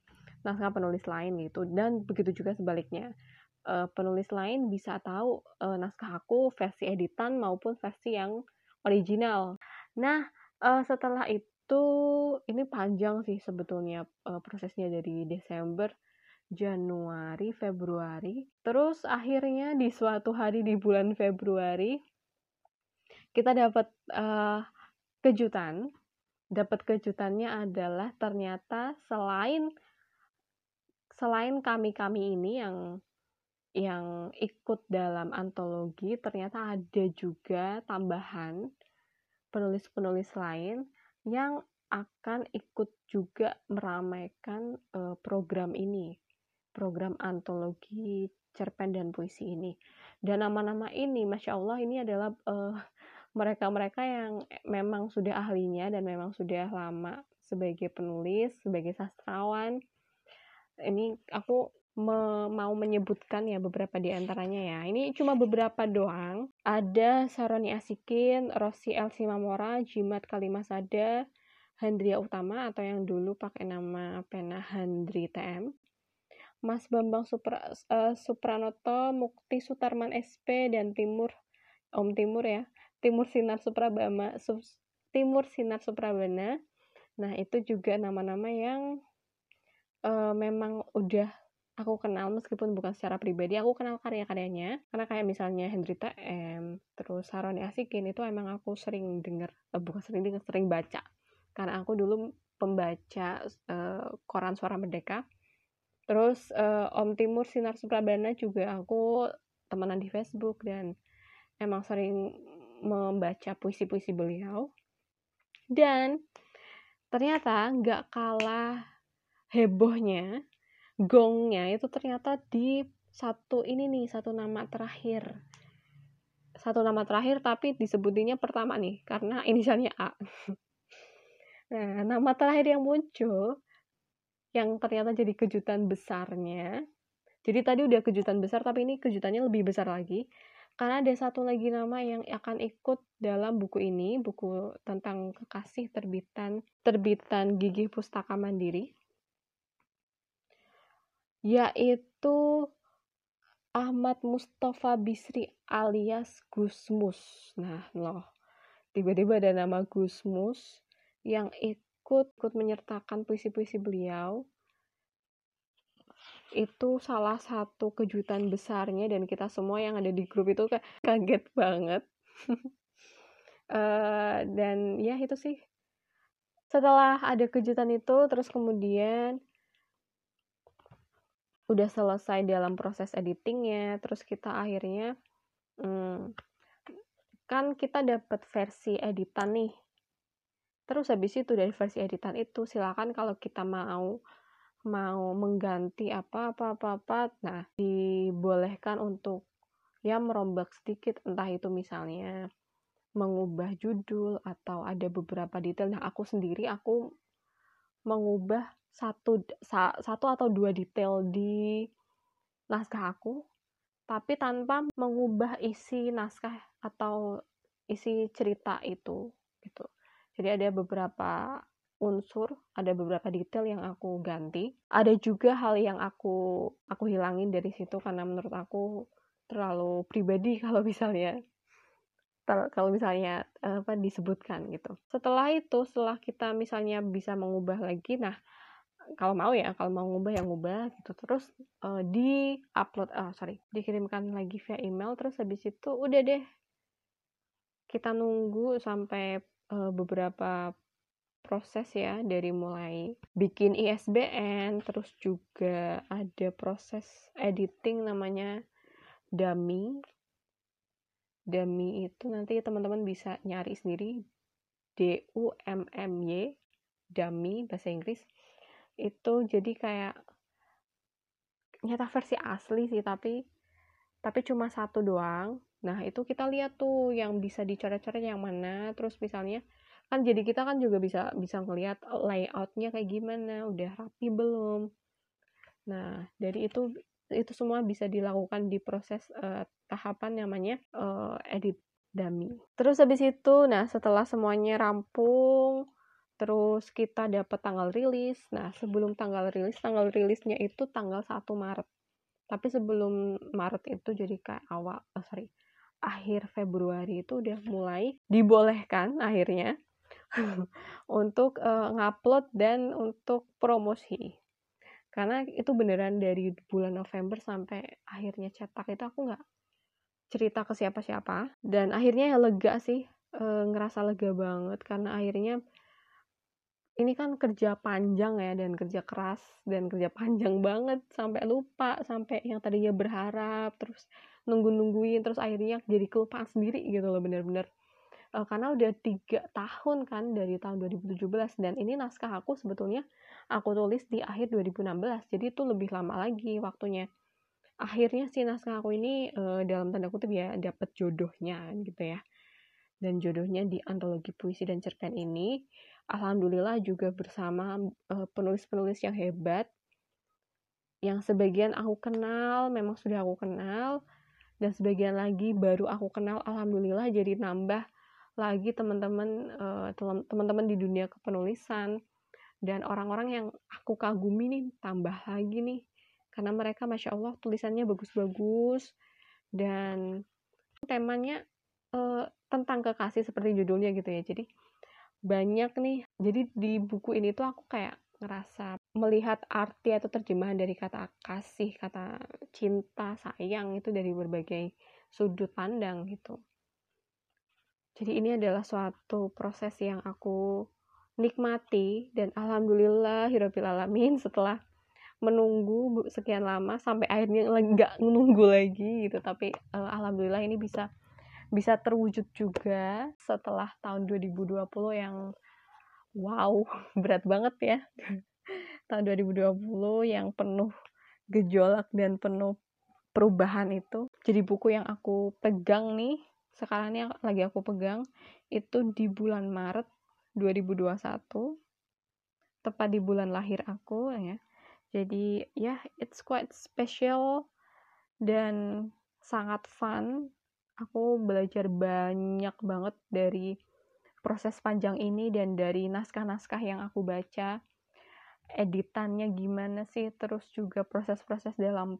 naskah 0.45 0.69
penulis 0.69 1.01
lain 1.09 1.41
gitu 1.41 1.65
dan 1.65 2.05
begitu 2.05 2.43
juga 2.43 2.53
sebaliknya 2.53 3.17
uh, 3.65 3.87
penulis 3.91 4.29
lain 4.31 4.69
bisa 4.69 5.01
tahu 5.01 5.41
uh, 5.61 5.75
naskah 5.75 6.21
aku 6.21 6.53
versi 6.53 6.87
editan 6.87 7.41
maupun 7.41 7.75
versi 7.75 8.15
yang 8.15 8.45
original. 8.85 9.57
Nah, 9.97 10.23
uh, 10.61 10.81
setelah 10.85 11.25
itu 11.27 11.83
ini 12.45 12.63
panjang 12.69 13.25
sih 13.25 13.41
sebetulnya 13.41 14.05
uh, 14.29 14.39
prosesnya 14.39 14.87
dari 14.87 15.25
Desember, 15.25 15.89
Januari, 16.47 17.49
Februari. 17.51 18.45
Terus 18.61 19.01
akhirnya 19.03 19.73
di 19.73 19.89
suatu 19.89 20.31
hari 20.31 20.61
di 20.61 20.77
bulan 20.77 21.17
Februari 21.17 21.97
kita 23.33 23.51
dapat 23.51 23.89
uh, 24.13 24.61
kejutan. 25.25 25.89
Dapat 26.45 26.85
kejutannya 26.85 27.49
adalah 27.65 28.13
ternyata 28.21 28.93
selain 29.09 29.73
selain 31.17 31.63
kami-kami 31.65 32.37
ini 32.37 32.61
yang 32.61 33.01
yang 33.75 34.31
ikut 34.39 34.87
dalam 34.87 35.35
antologi 35.35 36.15
ternyata 36.15 36.79
ada 36.79 37.03
juga 37.11 37.83
tambahan 37.83 38.71
penulis-penulis 39.51 40.31
lain 40.39 40.87
yang 41.27 41.59
akan 41.91 42.47
ikut 42.55 42.89
juga 43.05 43.59
meramaikan 43.67 44.79
uh, 44.95 45.19
program 45.19 45.75
ini, 45.75 46.15
program 46.71 47.19
antologi 47.19 48.31
cerpen 48.55 48.95
dan 48.95 49.11
puisi 49.11 49.53
ini. 49.53 49.75
Dan 50.23 50.41
nama-nama 50.41 50.87
ini, 50.95 51.27
masya 51.27 51.59
Allah, 51.59 51.77
ini 51.83 52.01
adalah 52.01 52.31
uh, 52.47 52.75
mereka-mereka 53.35 54.01
yang 54.01 54.31
memang 54.63 55.11
sudah 55.11 55.35
ahlinya 55.35 55.91
dan 55.91 56.07
memang 56.07 56.31
sudah 56.31 56.71
lama 56.71 57.21
sebagai 57.43 57.91
penulis, 57.91 58.55
sebagai 58.63 58.95
sastrawan. 58.95 59.83
Ini 60.79 61.19
aku 61.35 61.69
me 61.95 62.51
mau 62.51 62.75
menyebutkan 62.75 63.47
ya 63.47 63.57
beberapa 63.57 63.95
di 63.99 64.11
antaranya 64.11 64.61
ya. 64.75 64.79
Ini 64.83 65.15
cuma 65.15 65.39
beberapa 65.39 65.87
doang. 65.87 66.51
Ada 66.67 67.31
Saroni 67.31 67.71
Asikin, 67.71 68.51
Rossi 68.51 68.91
Elsi 68.91 69.23
Mamora, 69.23 69.79
Jimat 69.81 70.27
Kalimasada, 70.27 71.23
Handria 71.79 72.19
Utama 72.19 72.67
atau 72.67 72.83
yang 72.83 73.07
dulu 73.07 73.35
pakai 73.39 73.63
nama 73.63 74.23
pena 74.27 74.59
Handri 74.59 75.31
TM. 75.31 75.71
Mas 76.59 76.83
Bambang 76.91 77.23
Supra, 77.23 77.61
uh, 77.93 78.13
Supranoto, 78.19 79.15
Mukti 79.15 79.61
Sutarman 79.63 80.11
SP 80.11 80.71
dan 80.73 80.91
Timur 80.91 81.31
Om 81.95 82.11
Timur 82.11 82.43
ya. 82.43 82.63
Timur 82.99 83.29
Sinar 83.29 83.61
Suprabama, 83.61 84.35
Sub, 84.41 84.59
Timur 85.15 85.47
Sinar 85.47 85.79
Suprabana. 85.79 86.59
Nah, 87.15 87.31
itu 87.39 87.63
juga 87.63 87.95
nama-nama 87.95 88.51
yang 88.51 88.99
uh, 90.03 90.33
memang 90.35 90.83
udah 90.91 91.31
aku 91.75 91.99
kenal 91.99 92.31
meskipun 92.31 92.71
bukan 92.71 92.95
secara 92.95 93.19
pribadi 93.19 93.59
aku 93.59 93.75
kenal 93.75 93.99
karya-karyanya. 93.99 94.79
Karena 94.91 95.05
kayak 95.05 95.25
misalnya 95.27 95.67
Hendrita 95.67 96.15
M 96.19 96.79
terus 96.95 97.27
Saroni 97.27 97.61
Asikin 97.63 98.07
itu 98.07 98.23
emang 98.23 98.47
aku 98.47 98.79
sering 98.79 99.19
denger 99.19 99.51
eh, 99.75 99.81
bukan 99.83 100.01
sering 100.01 100.23
denger 100.23 100.41
sering 100.47 100.71
baca. 100.71 101.03
Karena 101.51 101.83
aku 101.83 101.95
dulu 101.95 102.31
pembaca 102.55 103.43
uh, 103.71 104.07
koran 104.23 104.55
Suara 104.55 104.79
Merdeka. 104.79 105.27
Terus 106.07 106.51
uh, 106.55 106.87
Om 106.95 107.19
Timur 107.19 107.43
Sinar 107.43 107.75
Suprabana 107.75 108.31
juga 108.31 108.71
aku 108.71 109.27
temenan 109.67 109.99
di 109.99 110.07
Facebook 110.07 110.63
dan 110.63 110.95
emang 111.59 111.83
sering 111.83 112.31
membaca 112.83 113.55
puisi-puisi 113.55 114.15
beliau. 114.15 114.71
Dan 115.65 116.21
ternyata 117.11 117.71
nggak 117.71 118.11
kalah 118.11 118.85
hebohnya 119.51 120.43
gongnya 120.95 121.71
itu 121.71 121.87
ternyata 121.91 122.39
di 122.51 122.83
satu 123.11 123.63
ini 123.63 123.87
nih 123.87 124.05
satu 124.11 124.35
nama 124.35 124.67
terakhir. 124.67 125.35
Satu 126.55 126.81
nama 126.81 127.03
terakhir 127.03 127.43
tapi 127.43 127.75
disebutinya 127.75 128.39
pertama 128.39 128.75
nih 128.79 129.03
karena 129.03 129.43
inisialnya 129.49 129.91
A. 129.99 130.15
Nah 131.71 132.05
nama 132.07 132.31
terakhir 132.35 132.75
yang 132.75 132.83
muncul 132.83 133.59
yang 134.55 134.79
ternyata 134.79 135.11
jadi 135.11 135.35
kejutan 135.35 135.91
besarnya 135.91 136.87
jadi 137.45 137.61
tadi 137.61 137.85
udah 137.85 138.01
kejutan 138.01 138.41
besar 138.41 138.65
tapi 138.65 138.89
ini 138.89 138.97
kejutannya 138.97 139.45
lebih 139.45 139.69
besar 139.69 139.85
lagi 139.85 140.25
karena 140.75 140.99
ada 140.99 141.13
satu 141.15 141.45
lagi 141.45 141.71
nama 141.71 142.03
yang 142.03 142.25
akan 142.27 142.59
ikut 142.59 142.99
dalam 143.15 143.55
buku 143.55 143.79
ini, 143.79 144.19
buku 144.19 144.75
tentang 144.83 145.31
kekasih 145.31 145.87
terbitan 145.87 146.59
terbitan 146.83 147.55
Gigi 147.55 147.87
Pustaka 147.87 148.35
Mandiri, 148.35 148.91
yaitu 151.45 152.65
Ahmad 153.69 154.17
Mustafa 154.25 154.97
Bisri 154.97 155.53
alias 155.69 156.41
Gusmus. 156.49 157.53
Nah, 157.59 157.85
loh, 157.93 158.25
tiba-tiba 158.97 159.37
ada 159.37 159.53
nama 159.53 159.85
Gusmus 159.85 160.81
yang 161.21 161.53
ikut 161.61 161.85
ikut 162.05 162.53
menyertakan 162.53 163.25
puisi-puisi 163.25 163.81
beliau. 163.81 164.45
Itu 166.53 167.01
salah 167.01 167.41
satu 167.41 167.89
kejutan 167.97 168.53
besarnya 168.53 169.09
dan 169.09 169.25
kita 169.25 169.49
semua 169.49 169.81
yang 169.81 169.97
ada 169.97 170.13
di 170.13 170.29
grup 170.29 170.53
itu 170.53 170.69
kaget 171.01 171.49
banget. 171.57 172.05
Uh, 173.65 174.45
dan 174.57 175.01
ya 175.01 175.17
itu 175.17 175.33
sih. 175.33 175.57
Setelah 176.69 177.25
ada 177.25 177.49
kejutan 177.49 177.89
itu 177.89 178.29
terus 178.29 178.53
kemudian 178.53 179.41
udah 181.65 181.89
selesai 181.89 182.45
dalam 182.45 182.77
proses 182.77 183.09
editingnya 183.17 183.97
terus 183.97 184.21
kita 184.21 184.53
akhirnya 184.53 185.17
hmm, 185.81 186.37
kan 187.45 187.77
kita 187.77 188.01
dapat 188.01 188.41
versi 188.49 188.97
editan 188.97 189.53
nih. 189.53 189.73
Terus 190.85 191.09
habis 191.09 191.33
itu 191.33 191.57
dari 191.57 191.73
versi 191.73 191.97
editan 192.01 192.37
itu 192.37 192.69
silakan 192.69 193.13
kalau 193.13 193.37
kita 193.37 193.65
mau 193.65 194.21
mau 194.85 195.33
mengganti 195.33 196.13
apa 196.13 196.53
apa 196.53 196.77
apa 196.77 196.87
apa 197.01 197.19
nah 197.41 197.65
dibolehkan 197.73 199.01
untuk 199.01 199.49
ya 200.05 200.21
merombak 200.21 200.69
sedikit 200.77 201.17
entah 201.25 201.49
itu 201.49 201.73
misalnya 201.73 202.53
mengubah 203.17 203.73
judul 203.81 204.37
atau 204.45 204.85
ada 204.85 205.09
beberapa 205.09 205.57
detail. 205.57 205.89
Nah 205.89 206.05
aku 206.05 206.27
sendiri 206.27 206.69
aku 206.69 207.09
mengubah 208.05 208.69
satu 208.95 209.43
sa, 209.59 209.91
satu 209.99 210.31
atau 210.31 210.47
dua 210.47 210.71
detail 210.71 211.19
di 211.27 211.83
naskah 212.71 213.11
aku 213.11 213.43
tapi 214.07 214.39
tanpa 214.39 214.85
mengubah 214.95 215.59
isi 215.59 216.15
naskah 216.15 216.55
atau 216.79 217.43
isi 217.91 218.31
cerita 218.31 218.79
itu 218.87 219.29
gitu 219.59 219.83
jadi 220.35 220.59
ada 220.59 220.67
beberapa 220.71 221.59
unsur, 222.03 222.51
ada 222.75 222.91
beberapa 222.91 223.31
detail 223.31 223.63
yang 223.63 223.81
aku 223.83 224.19
ganti. 224.19 224.75
Ada 224.91 225.15
juga 225.15 225.55
hal 225.55 225.79
yang 225.79 225.99
aku 226.03 226.67
aku 226.91 227.03
hilangin 227.07 227.55
dari 227.55 227.71
situ 227.71 228.03
karena 228.03 228.27
menurut 228.27 228.51
aku 228.51 229.07
terlalu 229.47 230.03
pribadi 230.11 230.59
kalau 230.63 230.83
misalnya 230.83 231.39
kalau 232.45 232.93
misalnya 232.93 233.49
apa 233.63 233.97
disebutkan 233.97 234.69
gitu. 234.69 235.01
Setelah 235.09 235.49
itu, 235.49 235.81
setelah 235.81 236.21
kita 236.21 236.53
misalnya 236.53 237.01
bisa 237.01 237.33
mengubah 237.33 237.81
lagi, 237.81 238.21
nah 238.21 238.37
kalau 239.13 239.37
mau 239.37 239.53
ya, 239.53 239.77
kalau 239.77 239.93
mau 239.93 240.09
ngubah 240.09 240.33
yang 240.41 240.49
ngubah 240.49 240.89
gitu. 240.97 241.11
Terus 241.13 241.45
uh, 241.85 242.01
di 242.01 242.57
upload, 242.73 243.13
uh, 243.13 243.29
sorry, 243.37 243.61
dikirimkan 243.69 244.33
lagi 244.33 244.57
via 244.57 244.81
email. 244.81 245.13
Terus 245.13 245.37
habis 245.37 245.61
itu 245.61 245.89
udah 245.93 246.21
deh 246.25 246.43
kita 247.85 248.11
nunggu 248.11 248.81
sampai 248.81 249.39
uh, 249.71 249.93
beberapa 249.93 250.73
proses 251.45 251.85
ya 251.93 252.25
dari 252.25 252.49
mulai 252.49 253.13
bikin 253.37 253.77
ISBN 253.77 254.81
terus 254.81 255.13
juga 255.21 256.01
ada 256.09 256.49
proses 256.49 257.05
editing 257.37 258.01
namanya 258.01 258.65
dummy 259.29 260.01
dummy 261.45 262.09
itu 262.09 262.25
nanti 262.33 262.57
teman-teman 262.65 263.05
bisa 263.05 263.37
nyari 263.45 263.77
sendiri 263.77 264.25
D 264.97 265.29
U 265.37 265.53
M 265.69 265.85
M 265.93 266.25
Y 266.25 266.57
dummy 267.13 267.69
bahasa 267.69 267.93
Inggris 267.93 268.25
itu 268.95 269.33
jadi 269.47 269.71
kayak 269.75 270.15
nyata 271.85 272.07
versi 272.09 272.35
asli 272.39 272.89
sih 272.89 273.05
tapi 273.05 273.45
tapi 274.25 274.41
cuma 274.41 274.73
satu 274.73 275.05
doang. 275.05 275.61
Nah 275.85 276.01
itu 276.01 276.25
kita 276.25 276.49
lihat 276.49 276.81
tuh 276.81 277.13
yang 277.13 277.37
bisa 277.37 277.61
dicoret-coret 277.61 278.25
yang 278.25 278.41
mana. 278.41 278.89
Terus 278.97 279.21
misalnya 279.21 279.61
kan 280.09 280.25
jadi 280.25 280.41
kita 280.41 280.65
kan 280.65 280.81
juga 280.81 280.97
bisa 280.97 281.29
bisa 281.37 281.61
ngelihat 281.61 282.01
layoutnya 282.09 282.89
kayak 282.89 283.05
gimana. 283.05 283.69
Udah 283.69 283.93
rapi 283.93 284.33
belum? 284.33 284.89
Nah 285.85 286.25
dari 286.41 286.65
itu 286.65 286.89
itu 287.29 287.51
semua 287.53 287.85
bisa 287.85 288.09
dilakukan 288.09 288.69
di 288.69 288.81
proses 288.81 289.29
uh, 289.37 289.65
tahapan 289.85 290.41
namanya 290.41 290.81
uh, 290.97 291.37
edit 291.45 291.77
dummy. 292.09 292.57
Terus 292.73 292.97
habis 292.97 293.21
itu 293.21 293.55
nah 293.69 293.85
setelah 293.85 294.25
semuanya 294.25 294.81
rampung 294.81 295.85
terus 296.35 296.91
kita 296.91 297.27
dapat 297.31 297.59
tanggal 297.59 297.89
rilis. 297.91 298.39
Nah 298.51 298.71
sebelum 298.79 299.15
tanggal 299.15 299.49
rilis 299.51 299.79
tanggal 299.79 300.11
rilisnya 300.11 300.59
itu 300.59 300.87
tanggal 300.91 301.23
1 301.23 301.43
Maret. 301.55 301.87
Tapi 302.45 302.67
sebelum 302.69 303.39
Maret 303.55 303.83
itu 303.89 304.09
jadi 304.13 304.35
kayak 304.37 304.65
awal 304.69 305.01
oh 305.01 305.23
sorry 305.31 305.49
akhir 306.05 306.53
Februari 306.53 307.25
itu 307.25 307.41
udah 307.41 307.57
mulai 307.65 308.13
dibolehkan 308.29 309.17
akhirnya 309.17 309.79
untuk 311.09 311.57
uh, 311.57 311.89
ngupload 311.95 312.51
dan 312.53 312.93
untuk 312.93 313.49
promosi. 313.57 314.37
Karena 315.15 315.47
itu 315.47 315.71
beneran 315.71 316.19
dari 316.19 316.51
bulan 316.67 316.99
November 316.99 317.39
sampai 317.39 318.03
akhirnya 318.03 318.51
cetak 318.51 318.91
itu 318.91 319.03
aku 319.07 319.31
nggak 319.31 319.43
cerita 320.27 320.67
ke 320.67 320.75
siapa-siapa. 320.75 321.55
Dan 321.63 321.95
akhirnya 321.95 322.35
ya 322.35 322.37
lega 322.37 322.75
sih 322.83 323.07
e, 323.31 323.43
ngerasa 323.71 324.03
lega 324.03 324.35
banget. 324.35 324.83
Karena 324.83 325.15
akhirnya 325.15 325.63
ini 326.95 327.11
kan 327.11 327.35
kerja 327.35 327.75
panjang 327.75 328.39
ya 328.39 328.55
dan 328.55 328.71
kerja 328.71 329.03
keras 329.03 329.43
dan 329.67 329.91
kerja 329.91 330.07
panjang 330.07 330.63
banget 330.63 331.03
sampai 331.11 331.43
lupa 331.43 331.99
sampai 332.07 332.39
yang 332.47 332.63
tadinya 332.63 332.95
berharap 332.95 333.75
terus 333.75 334.07
nunggu-nungguin 334.47 335.25
terus 335.25 335.35
akhirnya 335.35 335.83
jadi 335.89 336.07
kelupaan 336.07 336.47
sendiri 336.47 336.79
gitu 336.87 337.11
loh 337.11 337.19
bener-bener. 337.19 337.67
Uh, 338.31 338.47
karena 338.47 338.71
udah 338.71 338.91
tiga 338.99 339.47
tahun 339.51 340.07
kan 340.07 340.35
dari 340.35 340.59
tahun 340.59 340.79
2017 340.87 341.19
dan 341.59 341.73
ini 341.79 341.95
naskah 341.95 342.35
aku 342.35 342.59
sebetulnya 342.59 343.03
aku 343.47 343.71
tulis 343.71 344.03
di 344.11 344.19
akhir 344.19 344.51
2016 344.51 345.31
jadi 345.31 345.45
itu 345.51 345.61
lebih 345.67 345.91
lama 345.91 346.23
lagi 346.27 346.59
waktunya. 346.63 347.11
Akhirnya 347.75 348.31
si 348.31 348.47
naskah 348.47 348.79
aku 348.79 348.95
ini 348.95 349.35
uh, 349.35 349.67
dalam 349.67 349.91
tanda 349.91 350.07
kutip 350.07 350.31
ya 350.31 350.55
dapat 350.55 350.95
jodohnya 350.95 351.75
gitu 351.83 352.15
ya. 352.15 352.19
Dan 352.95 353.19
jodohnya 353.19 353.67
di 353.67 353.83
antologi 353.83 354.31
puisi 354.31 354.63
dan 354.63 354.79
cerpen 354.79 355.19
ini 355.19 355.59
alhamdulillah 356.09 356.81
juga 356.81 357.09
bersama 357.09 357.79
uh, 358.11 358.27
penulis-penulis 358.33 359.01
yang 359.01 359.15
hebat 359.17 359.69
yang 361.03 361.21
sebagian 361.21 361.73
aku 361.77 362.09
kenal 362.09 362.73
memang 362.73 362.97
sudah 362.97 363.21
aku 363.21 363.45
kenal 363.45 364.01
dan 364.57 364.71
sebagian 364.73 365.19
lagi 365.19 365.51
baru 365.51 365.85
aku 365.91 366.09
kenal 366.09 366.41
alhamdulillah 366.45 367.11
jadi 367.11 367.37
nambah 367.37 367.83
lagi 368.35 368.75
teman-teman 368.75 369.47
uh, 369.55 369.89
teman-teman 370.27 370.67
di 370.67 370.75
dunia 370.75 371.07
kepenulisan. 371.07 372.03
Dan 372.59 372.81
orang-orang 372.87 373.27
yang 373.31 373.45
aku 373.69 373.99
kagumi 373.99 374.47
nih 374.49 374.63
tambah 374.79 375.13
lagi 375.27 375.59
nih 375.59 375.81
karena 376.33 376.51
mereka 376.51 376.83
masya 376.83 377.13
Allah 377.13 377.37
tulisannya 377.39 377.87
bagus-bagus 377.87 378.91
dan 379.53 380.27
temanya 380.83 381.45
uh, 381.93 382.27
tentang 382.49 382.81
kekasih 382.81 383.23
seperti 383.23 383.55
judulnya 383.55 383.93
gitu 383.93 384.09
ya. 384.09 384.21
Jadi 384.23 384.43
banyak 385.25 385.71
nih 385.81 385.99
jadi 386.21 386.41
di 386.53 386.77
buku 386.77 387.17
ini 387.17 387.33
tuh 387.33 387.49
aku 387.49 387.65
kayak 387.65 387.97
ngerasa 388.19 388.79
melihat 388.95 389.43
arti 389.51 389.91
atau 389.91 390.07
terjemahan 390.07 390.55
dari 390.55 390.73
kata 390.73 391.11
kasih, 391.19 391.75
kata 391.75 392.15
cinta, 392.55 393.19
sayang 393.19 393.75
itu 393.75 393.91
dari 393.91 394.15
berbagai 394.15 394.71
sudut 395.11 395.51
pandang 395.51 396.07
gitu. 396.07 396.39
Jadi 397.95 398.19
ini 398.19 398.35
adalah 398.35 398.63
suatu 398.63 399.31
proses 399.31 399.71
yang 399.79 400.03
aku 400.03 400.67
nikmati 401.15 402.11
dan 402.11 402.31
alhamdulillah 402.35 403.31
hirobil 403.31 403.67
alamin 403.67 404.19
setelah 404.23 404.59
menunggu 405.23 406.03
sekian 406.11 406.43
lama 406.43 406.75
sampai 406.75 407.07
akhirnya 407.07 407.47
nggak 407.47 408.03
menunggu 408.03 408.51
lagi 408.51 409.07
gitu 409.07 409.23
tapi 409.23 409.55
uh, 409.71 409.87
alhamdulillah 409.95 410.43
ini 410.43 410.59
bisa 410.59 410.91
bisa 411.55 411.79
terwujud 411.79 412.27
juga 412.35 413.07
setelah 413.23 413.71
tahun 413.79 414.05
2020 414.05 414.67
yang 414.91 415.31
wow 416.11 416.67
berat 417.01 417.23
banget 417.23 417.55
ya 417.63 417.79
tahun 418.91 419.07
2020 419.07 419.55
yang 420.05 420.35
penuh 420.35 420.75
gejolak 421.31 421.89
dan 421.89 422.21
penuh 422.21 422.59
perubahan 423.15 423.71
itu. 423.71 424.11
Jadi 424.27 424.43
buku 424.43 424.75
yang 424.75 424.83
aku 424.83 425.31
pegang 425.39 425.95
nih, 425.95 426.19
sekarang 426.59 426.91
ini 426.91 427.07
lagi 427.23 427.41
aku 427.47 427.63
pegang, 427.63 428.03
itu 428.51 428.91
di 428.91 429.07
bulan 429.07 429.47
Maret 429.47 429.87
2021, 430.35 431.55
tepat 432.59 432.87
di 432.91 432.99
bulan 432.99 433.31
lahir 433.31 433.63
aku 433.63 434.11
ya. 434.11 434.37
Jadi 434.91 435.47
ya, 435.55 435.75
yeah, 435.75 435.79
it's 435.97 436.19
quite 436.19 436.51
special 436.51 437.47
dan 438.19 438.87
sangat 439.23 439.63
fun. 439.65 440.34
Aku 440.75 441.15
belajar 441.23 441.71
banyak 441.71 442.55
banget 442.59 442.95
dari 443.07 443.55
proses 444.19 444.59
panjang 444.59 444.99
ini 444.99 445.31
dan 445.31 445.55
dari 445.55 445.87
naskah-naskah 445.87 446.59
yang 446.59 446.83
aku 446.83 446.99
baca. 446.99 447.63
Editannya 448.51 449.31
gimana 449.31 449.87
sih? 449.87 450.11
Terus 450.19 450.43
juga 450.51 450.83
proses-proses 450.83 451.55
dalam 451.55 451.95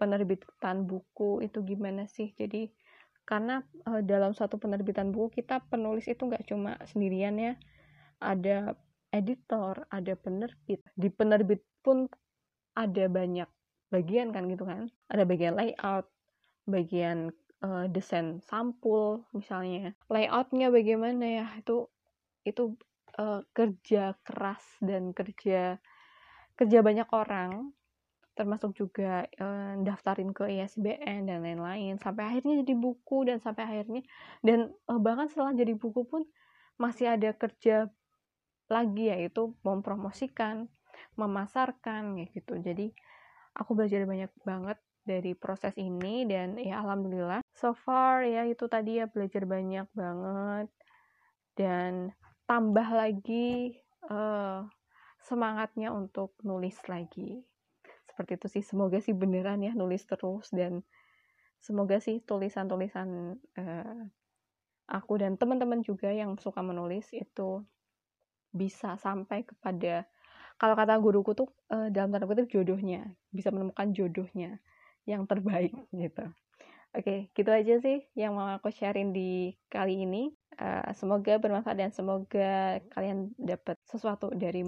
penerbitan 0.00 0.88
buku 0.88 1.44
itu 1.44 1.60
gimana 1.60 2.08
sih? 2.08 2.32
Jadi 2.32 2.72
karena 3.28 3.60
uh, 3.84 4.00
dalam 4.00 4.32
satu 4.32 4.56
penerbitan 4.56 5.12
buku 5.12 5.44
kita 5.44 5.60
penulis 5.68 6.08
itu 6.08 6.24
nggak 6.24 6.48
cuma 6.48 6.80
sendirian 6.88 7.36
ya. 7.36 7.52
Ada 8.24 8.72
editor 9.12 9.84
ada 9.92 10.16
penerbit. 10.16 10.80
Di 10.96 11.12
penerbit 11.12 11.60
pun 11.84 12.08
ada 12.72 13.04
banyak 13.12 13.46
bagian 13.92 14.32
kan 14.32 14.48
gitu 14.48 14.64
kan? 14.64 14.88
Ada 15.12 15.28
bagian 15.28 15.54
layout 15.60 16.08
bagian 16.64 17.28
uh, 17.64 17.86
desain 17.88 18.44
sampul 18.44 19.24
misalnya. 19.32 19.96
Layoutnya 20.12 20.68
bagaimana 20.68 21.24
ya? 21.24 21.46
Itu 21.56 21.88
itu 22.44 22.76
uh, 23.16 23.40
kerja 23.56 24.12
keras 24.20 24.62
dan 24.84 25.16
kerja 25.16 25.80
kerja 26.60 26.78
banyak 26.84 27.08
orang. 27.16 27.72
Termasuk 28.34 28.74
juga 28.74 29.24
uh, 29.40 29.78
daftarin 29.80 30.34
ke 30.34 30.50
ISBN 30.60 31.30
dan 31.30 31.40
lain-lain. 31.40 31.96
Sampai 32.02 32.28
akhirnya 32.28 32.60
jadi 32.60 32.74
buku 32.76 33.30
dan 33.30 33.38
sampai 33.40 33.64
akhirnya 33.64 34.02
dan 34.44 34.74
uh, 34.90 35.00
bahkan 35.00 35.30
setelah 35.30 35.56
jadi 35.56 35.72
buku 35.72 36.04
pun 36.04 36.26
masih 36.76 37.14
ada 37.14 37.30
kerja 37.32 37.88
lagi 38.66 39.12
yaitu 39.12 39.54
mempromosikan 39.62 40.66
memasarkan 41.14 42.26
gitu. 42.34 42.58
Jadi 42.58 42.90
aku 43.54 43.78
belajar 43.78 44.02
banyak 44.02 44.32
banget 44.42 44.78
dari 45.04 45.36
proses 45.36 45.76
ini 45.76 46.24
dan 46.26 46.56
ya 46.58 46.80
alhamdulillah 46.80 47.43
so 47.64 47.72
far 47.72 48.28
ya 48.28 48.44
itu 48.44 48.68
tadi 48.68 49.00
ya 49.00 49.08
belajar 49.08 49.48
banyak 49.48 49.88
banget. 49.96 50.68
Dan 51.56 52.12
tambah 52.44 52.84
lagi 52.92 53.80
uh, 54.12 54.68
semangatnya 55.24 55.88
untuk 55.96 56.36
nulis 56.44 56.76
lagi. 56.92 57.40
Seperti 58.04 58.36
itu 58.36 58.46
sih 58.52 58.62
semoga 58.68 59.00
sih 59.00 59.16
beneran 59.16 59.64
ya 59.64 59.72
nulis 59.72 60.04
terus. 60.04 60.52
Dan 60.52 60.84
semoga 61.56 61.96
sih 62.04 62.20
tulisan-tulisan 62.20 63.40
uh, 63.56 64.00
aku 64.92 65.16
dan 65.16 65.40
teman-teman 65.40 65.80
juga 65.80 66.12
yang 66.12 66.36
suka 66.36 66.60
menulis 66.60 67.08
itu 67.16 67.64
bisa 68.52 69.00
sampai 69.00 69.48
kepada 69.48 70.04
kalau 70.60 70.76
kata 70.76 71.00
guruku 71.00 71.32
tuh 71.32 71.48
uh, 71.72 71.88
dalam 71.88 72.12
tanda 72.12 72.28
kutip 72.28 72.46
jodohnya 72.46 73.08
bisa 73.34 73.50
menemukan 73.50 73.90
jodohnya 73.90 74.62
yang 75.08 75.26
terbaik 75.26 75.74
gitu 75.90 76.28
Oke, 76.94 77.34
gitu 77.34 77.50
aja 77.50 77.74
sih 77.82 78.06
yang 78.14 78.38
mau 78.38 78.46
aku 78.54 78.70
sharein 78.70 79.10
di 79.10 79.50
kali 79.66 80.06
ini. 80.06 80.30
Uh, 80.54 80.86
semoga 80.94 81.42
bermanfaat 81.42 81.74
dan 81.74 81.90
semoga 81.90 82.78
kalian 82.94 83.34
dapat 83.34 83.74
sesuatu 83.90 84.30
dari 84.30 84.62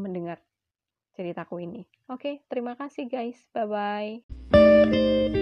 mendengar 0.00 0.40
ceritaku 1.12 1.60
ini. 1.60 1.84
Oke, 2.08 2.40
terima 2.48 2.72
kasih 2.72 3.04
guys. 3.04 3.36
Bye 3.52 3.68
bye. 3.68 5.37